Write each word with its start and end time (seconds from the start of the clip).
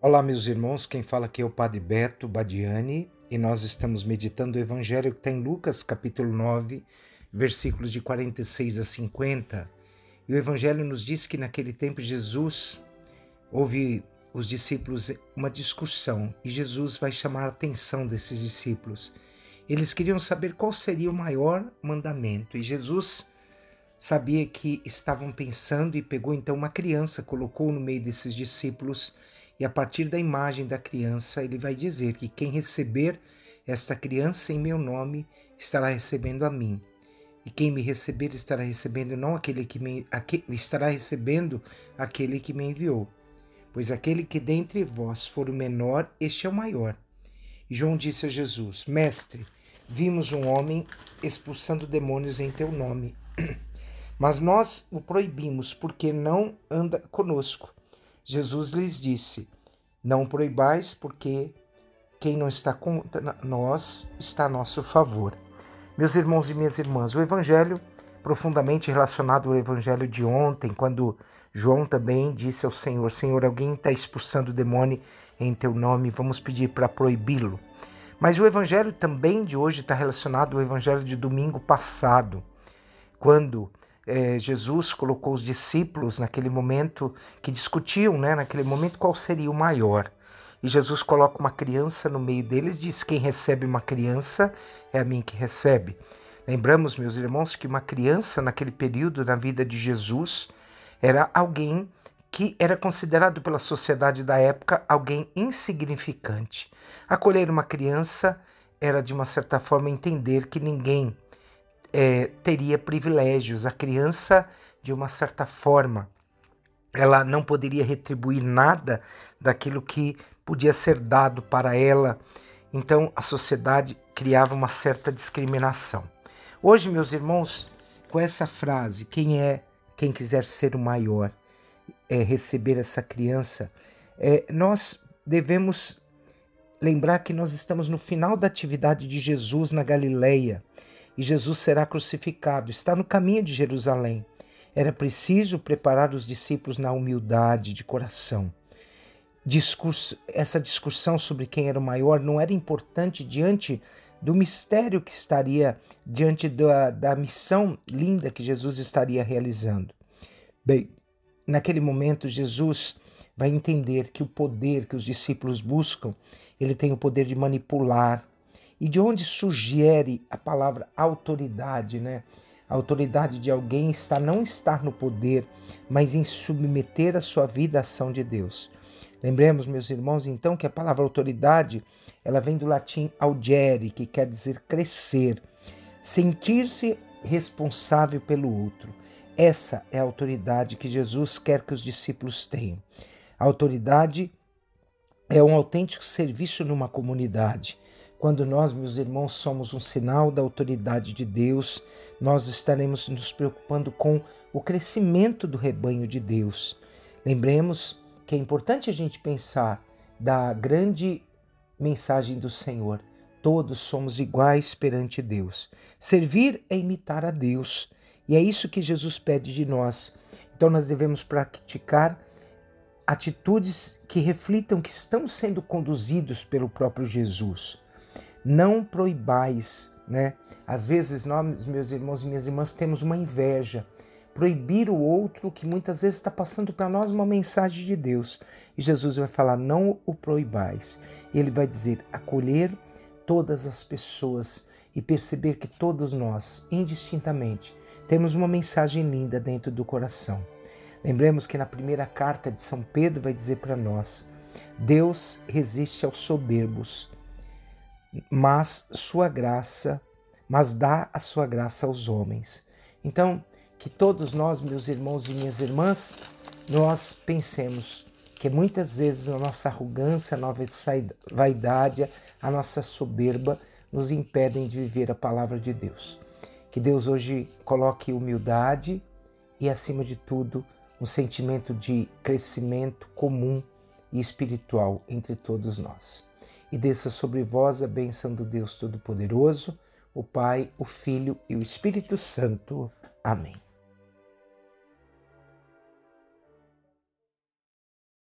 Olá, 0.00 0.22
meus 0.22 0.46
irmãos, 0.46 0.86
quem 0.86 1.02
fala 1.02 1.26
aqui 1.26 1.42
é 1.42 1.44
o 1.44 1.50
Padre 1.50 1.80
Beto 1.80 2.28
Badiani 2.28 3.10
e 3.28 3.36
nós 3.36 3.64
estamos 3.64 4.04
meditando 4.04 4.56
o 4.56 4.60
Evangelho 4.60 5.10
que 5.10 5.18
está 5.18 5.28
em 5.32 5.42
Lucas, 5.42 5.82
capítulo 5.82 6.32
9, 6.32 6.84
versículos 7.32 7.90
de 7.90 8.00
46 8.00 8.78
a 8.78 8.84
50. 8.84 9.68
E 10.28 10.32
o 10.32 10.36
Evangelho 10.36 10.84
nos 10.84 11.04
diz 11.04 11.26
que 11.26 11.36
naquele 11.36 11.72
tempo 11.72 12.00
Jesus 12.00 12.80
houve 13.50 14.04
os 14.32 14.48
discípulos 14.48 15.12
uma 15.34 15.50
discussão 15.50 16.32
e 16.44 16.48
Jesus 16.48 16.96
vai 16.96 17.10
chamar 17.10 17.46
a 17.46 17.48
atenção 17.48 18.06
desses 18.06 18.38
discípulos. 18.38 19.12
Eles 19.68 19.92
queriam 19.92 20.20
saber 20.20 20.54
qual 20.54 20.72
seria 20.72 21.10
o 21.10 21.12
maior 21.12 21.72
mandamento 21.82 22.56
e 22.56 22.62
Jesus 22.62 23.26
sabia 23.98 24.46
que 24.46 24.80
estavam 24.84 25.32
pensando 25.32 25.96
e 25.96 26.02
pegou 26.02 26.32
então 26.32 26.54
uma 26.54 26.68
criança, 26.68 27.20
colocou 27.20 27.72
no 27.72 27.80
meio 27.80 28.00
desses 28.00 28.32
discípulos 28.32 29.12
e 29.58 29.64
a 29.64 29.70
partir 29.70 30.08
da 30.08 30.18
imagem 30.18 30.66
da 30.66 30.78
criança, 30.78 31.42
ele 31.42 31.58
vai 31.58 31.74
dizer 31.74 32.14
que 32.14 32.28
quem 32.28 32.50
receber 32.50 33.20
esta 33.66 33.96
criança 33.96 34.52
em 34.52 34.58
meu 34.58 34.78
nome 34.78 35.26
estará 35.58 35.88
recebendo 35.88 36.44
a 36.44 36.50
mim. 36.50 36.80
E 37.44 37.50
quem 37.50 37.70
me 37.70 37.82
receber 37.82 38.34
estará 38.34 38.62
recebendo 38.62 39.16
não 39.16 39.34
aquele 39.34 39.64
que 39.64 39.78
me 39.78 40.06
estará 40.48 40.88
recebendo 40.88 41.60
aquele 41.96 42.38
que 42.38 42.52
me 42.52 42.66
enviou. 42.66 43.08
Pois 43.72 43.90
aquele 43.90 44.22
que 44.22 44.38
dentre 44.38 44.84
vós 44.84 45.26
for 45.26 45.50
o 45.50 45.52
menor, 45.52 46.10
este 46.20 46.46
é 46.46 46.50
o 46.50 46.52
maior. 46.52 46.96
E 47.68 47.74
João 47.74 47.96
disse 47.96 48.26
a 48.26 48.28
Jesus: 48.28 48.84
Mestre, 48.86 49.44
vimos 49.88 50.32
um 50.32 50.46
homem 50.46 50.86
expulsando 51.22 51.86
demônios 51.86 52.40
em 52.40 52.50
teu 52.50 52.70
nome. 52.70 53.14
Mas 54.18 54.40
nós 54.40 54.86
o 54.90 55.00
proibimos, 55.00 55.72
porque 55.72 56.12
não 56.12 56.56
anda 56.70 57.00
conosco. 57.10 57.74
Jesus 58.30 58.72
lhes 58.72 59.00
disse: 59.00 59.48
Não 60.04 60.26
proibais, 60.26 60.92
porque 60.92 61.54
quem 62.20 62.36
não 62.36 62.46
está 62.46 62.74
contra 62.74 63.34
nós 63.42 64.06
está 64.18 64.44
a 64.44 64.48
nosso 64.50 64.82
favor. 64.82 65.34
Meus 65.96 66.14
irmãos 66.14 66.50
e 66.50 66.54
minhas 66.54 66.78
irmãs, 66.78 67.14
o 67.14 67.22
Evangelho, 67.22 67.80
profundamente 68.22 68.92
relacionado 68.92 69.48
ao 69.48 69.56
Evangelho 69.56 70.06
de 70.06 70.26
ontem, 70.26 70.74
quando 70.74 71.16
João 71.54 71.86
também 71.86 72.34
disse 72.34 72.66
ao 72.66 72.70
Senhor: 72.70 73.10
Senhor, 73.10 73.46
alguém 73.46 73.72
está 73.72 73.90
expulsando 73.90 74.50
o 74.50 74.54
demônio 74.54 75.00
em 75.40 75.54
teu 75.54 75.72
nome, 75.72 76.10
vamos 76.10 76.38
pedir 76.38 76.68
para 76.68 76.86
proibi-lo. 76.86 77.58
Mas 78.20 78.38
o 78.38 78.44
Evangelho 78.44 78.92
também 78.92 79.42
de 79.42 79.56
hoje 79.56 79.80
está 79.80 79.94
relacionado 79.94 80.58
ao 80.58 80.62
Evangelho 80.62 81.02
de 81.02 81.16
domingo 81.16 81.58
passado, 81.58 82.42
quando 83.18 83.72
é, 84.08 84.38
Jesus 84.38 84.94
colocou 84.94 85.34
os 85.34 85.42
discípulos 85.42 86.18
naquele 86.18 86.48
momento 86.48 87.14
que 87.42 87.50
discutiam, 87.50 88.16
né, 88.18 88.34
naquele 88.34 88.62
momento, 88.62 88.98
qual 88.98 89.14
seria 89.14 89.50
o 89.50 89.54
maior. 89.54 90.10
E 90.62 90.68
Jesus 90.68 91.02
coloca 91.02 91.38
uma 91.38 91.50
criança 91.50 92.08
no 92.08 92.18
meio 92.18 92.42
deles, 92.42 92.80
diz: 92.80 93.04
Quem 93.04 93.18
recebe 93.18 93.66
uma 93.66 93.80
criança 93.80 94.52
é 94.92 94.98
a 94.98 95.04
mim 95.04 95.20
que 95.20 95.36
recebe. 95.36 95.96
Lembramos, 96.46 96.96
meus 96.96 97.16
irmãos, 97.16 97.54
que 97.54 97.66
uma 97.66 97.80
criança 97.80 98.40
naquele 98.40 98.70
período 98.70 99.24
na 99.24 99.36
vida 99.36 99.64
de 99.64 99.78
Jesus 99.78 100.48
era 101.02 101.30
alguém 101.34 101.88
que 102.30 102.56
era 102.58 102.76
considerado 102.76 103.40
pela 103.40 103.58
sociedade 103.58 104.22
da 104.22 104.38
época 104.38 104.82
alguém 104.88 105.28
insignificante. 105.36 106.70
Acolher 107.08 107.50
uma 107.50 107.62
criança 107.62 108.40
era, 108.80 109.02
de 109.02 109.12
uma 109.12 109.24
certa 109.24 109.58
forma, 109.60 109.90
entender 109.90 110.46
que 110.46 110.58
ninguém 110.58 111.16
é, 111.92 112.30
teria 112.42 112.78
privilégios. 112.78 113.66
A 113.66 113.70
criança, 113.70 114.48
de 114.82 114.92
uma 114.92 115.08
certa 115.08 115.46
forma, 115.46 116.08
ela 116.92 117.24
não 117.24 117.42
poderia 117.42 117.84
retribuir 117.84 118.42
nada 118.42 119.00
daquilo 119.40 119.82
que 119.82 120.16
podia 120.44 120.72
ser 120.72 120.98
dado 120.98 121.42
para 121.42 121.76
ela. 121.76 122.18
Então 122.72 123.12
a 123.14 123.22
sociedade 123.22 123.96
criava 124.14 124.54
uma 124.54 124.68
certa 124.68 125.12
discriminação. 125.12 126.04
Hoje, 126.62 126.88
meus 126.88 127.12
irmãos, 127.12 127.70
com 128.10 128.18
essa 128.18 128.46
frase, 128.46 129.04
quem 129.04 129.40
é 129.40 129.62
quem 129.96 130.12
quiser 130.12 130.44
ser 130.44 130.76
o 130.76 130.78
maior, 130.78 131.32
é, 132.08 132.22
receber 132.22 132.78
essa 132.78 133.02
criança, 133.02 133.70
é, 134.16 134.44
nós 134.48 135.00
devemos 135.26 136.00
lembrar 136.80 137.18
que 137.18 137.32
nós 137.32 137.52
estamos 137.52 137.88
no 137.88 137.98
final 137.98 138.36
da 138.36 138.46
atividade 138.46 139.08
de 139.08 139.18
Jesus 139.18 139.72
na 139.72 139.82
Galileia 139.82 140.62
e 141.18 141.22
Jesus 141.24 141.58
será 141.58 141.84
crucificado. 141.84 142.70
Está 142.70 142.94
no 142.94 143.02
caminho 143.02 143.42
de 143.42 143.52
Jerusalém. 143.52 144.24
Era 144.72 144.92
preciso 144.92 145.58
preparar 145.58 146.14
os 146.14 146.24
discípulos 146.24 146.78
na 146.78 146.92
humildade 146.92 147.74
de 147.74 147.82
coração. 147.82 148.54
Discurso, 149.44 150.16
essa 150.28 150.60
discussão 150.60 151.18
sobre 151.18 151.44
quem 151.44 151.68
era 151.68 151.78
o 151.78 151.82
maior 151.82 152.20
não 152.20 152.40
era 152.40 152.52
importante 152.52 153.24
diante 153.24 153.82
do 154.22 154.32
mistério 154.32 155.00
que 155.00 155.10
estaria, 155.10 155.80
diante 156.06 156.48
da, 156.48 156.90
da 156.90 157.16
missão 157.16 157.76
linda 157.90 158.30
que 158.30 158.42
Jesus 158.42 158.78
estaria 158.78 159.24
realizando. 159.24 159.92
Bem, 160.64 160.88
naquele 161.44 161.80
momento, 161.80 162.28
Jesus 162.28 162.94
vai 163.36 163.48
entender 163.48 164.12
que 164.12 164.22
o 164.22 164.26
poder 164.26 164.86
que 164.86 164.94
os 164.94 165.04
discípulos 165.04 165.60
buscam, 165.60 166.14
ele 166.60 166.76
tem 166.76 166.92
o 166.92 166.96
poder 166.96 167.24
de 167.24 167.34
manipular, 167.34 168.24
e 168.80 168.88
de 168.88 169.00
onde 169.00 169.24
sugere 169.24 170.24
a 170.30 170.36
palavra 170.36 170.88
autoridade, 170.96 172.00
né? 172.00 172.22
A 172.68 172.74
autoridade 172.74 173.38
de 173.38 173.50
alguém 173.50 173.90
está 173.90 174.20
não 174.20 174.42
estar 174.42 174.84
no 174.84 174.92
poder, 174.92 175.46
mas 175.88 176.14
em 176.14 176.22
submeter 176.22 177.16
a 177.16 177.20
sua 177.20 177.46
vida 177.46 177.78
à 177.78 177.80
ação 177.80 178.12
de 178.12 178.22
Deus. 178.22 178.70
Lembremos, 179.22 179.66
meus 179.66 179.90
irmãos, 179.90 180.26
então 180.26 180.56
que 180.56 180.66
a 180.66 180.70
palavra 180.70 181.02
autoridade, 181.02 181.82
ela 182.24 182.40
vem 182.40 182.56
do 182.56 182.66
latim 182.66 183.10
augere, 183.18 183.90
que 183.90 184.06
quer 184.06 184.26
dizer 184.26 184.62
crescer, 184.68 185.42
sentir-se 186.02 186.98
responsável 187.24 188.20
pelo 188.20 188.52
outro. 188.52 188.94
Essa 189.36 189.84
é 189.90 189.98
a 189.98 190.02
autoridade 190.02 190.76
que 190.76 190.88
Jesus 190.88 191.38
quer 191.38 191.62
que 191.62 191.72
os 191.72 191.82
discípulos 191.82 192.46
tenham. 192.46 192.82
A 193.38 193.44
autoridade 193.44 194.30
é 195.28 195.42
um 195.42 195.54
autêntico 195.54 196.04
serviço 196.04 196.64
numa 196.64 196.88
comunidade. 196.88 197.78
Quando 198.18 198.44
nós, 198.44 198.72
meus 198.72 198.98
irmãos, 198.98 199.34
somos 199.34 199.72
um 199.72 199.78
sinal 199.78 200.32
da 200.32 200.42
autoridade 200.42 201.12
de 201.12 201.24
Deus, 201.24 201.80
nós 202.20 202.48
estaremos 202.48 203.08
nos 203.08 203.32
preocupando 203.32 203.92
com 203.92 204.20
o 204.52 204.60
crescimento 204.60 205.46
do 205.46 205.56
rebanho 205.56 206.04
de 206.04 206.18
Deus. 206.18 206.76
Lembremos 207.24 207.96
que 208.26 208.34
é 208.34 208.38
importante 208.38 208.90
a 208.90 208.92
gente 208.92 209.20
pensar 209.20 209.80
da 210.18 210.52
grande 210.52 211.22
mensagem 211.78 212.40
do 212.40 212.50
Senhor. 212.50 213.00
Todos 213.40 213.78
somos 213.78 214.18
iguais 214.18 214.74
perante 214.74 215.22
Deus. 215.22 215.70
Servir 215.96 216.64
é 216.68 216.76
imitar 216.76 217.24
a 217.24 217.30
Deus. 217.30 217.88
E 218.26 218.34
é 218.34 218.40
isso 218.40 218.68
que 218.68 218.82
Jesus 218.82 219.16
pede 219.16 219.54
de 219.54 219.64
nós. 219.64 220.12
Então 220.56 220.68
nós 220.68 220.88
devemos 220.88 221.22
praticar 221.22 222.18
atitudes 223.06 224.00
que 224.08 224.18
reflitam 224.18 224.80
que 224.80 224.90
estão 224.90 225.28
sendo 225.28 225.62
conduzidos 225.62 226.42
pelo 226.42 226.68
próprio 226.68 227.06
Jesus 227.06 227.78
não 228.48 228.82
proibais, 228.82 229.94
né? 230.08 230.32
Às 230.66 230.86
vezes 230.86 231.26
nós, 231.26 231.66
meus 231.66 231.92
irmãos 231.92 232.22
e 232.22 232.26
minhas 232.26 232.46
irmãs, 232.46 232.72
temos 232.72 233.02
uma 233.02 233.14
inveja. 233.14 233.86
Proibir 234.32 234.88
o 234.88 234.96
outro 234.96 235.50
que 235.50 235.66
muitas 235.66 236.00
vezes 236.00 236.16
está 236.16 236.30
passando 236.30 236.72
para 236.72 236.88
nós 236.88 237.10
uma 237.10 237.26
mensagem 237.26 237.84
de 237.84 237.94
Deus. 237.94 238.40
E 238.76 238.80
Jesus 238.80 239.16
vai 239.16 239.28
falar: 239.28 239.58
não 239.58 239.98
o 240.06 240.14
proibais. 240.14 240.98
Ele 241.34 241.50
vai 241.50 241.66
dizer: 241.66 242.02
acolher 242.10 242.72
todas 243.26 243.66
as 243.66 243.82
pessoas 243.82 244.66
e 244.96 245.02
perceber 245.02 245.56
que 245.56 245.66
todos 245.66 246.14
nós, 246.14 246.66
indistintamente, 246.72 247.76
temos 248.06 248.34
uma 248.34 248.48
mensagem 248.48 249.10
linda 249.10 249.38
dentro 249.38 249.70
do 249.70 249.84
coração. 249.84 250.42
Lembremos 251.04 251.46
que 251.46 251.58
na 251.58 251.66
primeira 251.66 252.06
carta 252.06 252.50
de 252.50 252.62
São 252.62 252.80
Pedro 252.80 253.20
vai 253.20 253.34
dizer 253.34 253.56
para 253.56 253.76
nós: 253.76 254.26
Deus 254.78 255.38
resiste 255.46 256.06
aos 256.06 256.16
soberbos, 256.16 257.10
mas 258.30 258.86
sua 258.90 259.28
graça, 259.28 260.00
mas 260.48 260.72
dá 260.72 261.08
a 261.12 261.18
sua 261.18 261.46
graça 261.46 261.86
aos 261.86 262.08
homens. 262.08 262.62
Então, 263.04 263.44
que 263.78 263.88
todos 263.88 264.32
nós, 264.32 264.60
meus 264.60 264.88
irmãos 264.88 265.26
e 265.26 265.32
minhas 265.32 265.60
irmãs, 265.60 266.14
nós 266.68 267.14
pensemos 267.14 268.06
que 268.34 268.48
muitas 268.48 268.96
vezes 268.96 269.28
a 269.28 269.38
nossa 269.38 269.68
arrogância, 269.68 270.36
a 270.36 270.40
nossa 270.40 270.64
vaidade, 271.32 272.08
a 272.40 272.50
nossa 272.50 272.82
soberba 272.82 273.58
nos 273.92 274.10
impedem 274.10 274.68
de 274.68 274.78
viver 274.78 275.10
a 275.10 275.14
palavra 275.14 275.58
de 275.58 275.72
Deus. 275.72 276.18
Que 276.70 276.80
Deus 276.80 277.06
hoje 277.06 277.48
coloque 277.64 278.12
humildade 278.12 279.02
e, 279.58 279.68
acima 279.68 280.04
de 280.04 280.14
tudo, 280.14 280.64
um 281.00 281.06
sentimento 281.06 281.72
de 281.72 282.08
crescimento 282.22 283.08
comum 283.14 283.62
e 284.12 284.20
espiritual 284.20 285.02
entre 285.08 285.34
todos 285.34 285.78
nós 285.78 286.27
e 286.70 286.78
desça 286.78 287.10
sobre 287.10 287.42
vós 287.42 287.82
a 287.82 287.86
bênção 287.86 288.34
do 288.34 288.44
Deus 288.44 288.74
Todo-Poderoso, 288.74 289.78
o 290.14 290.22
Pai, 290.22 290.70
o 290.78 290.84
Filho 290.84 291.38
e 291.48 291.56
o 291.56 291.62
Espírito 291.62 292.16
Santo. 292.16 292.90
Amém. 293.22 293.67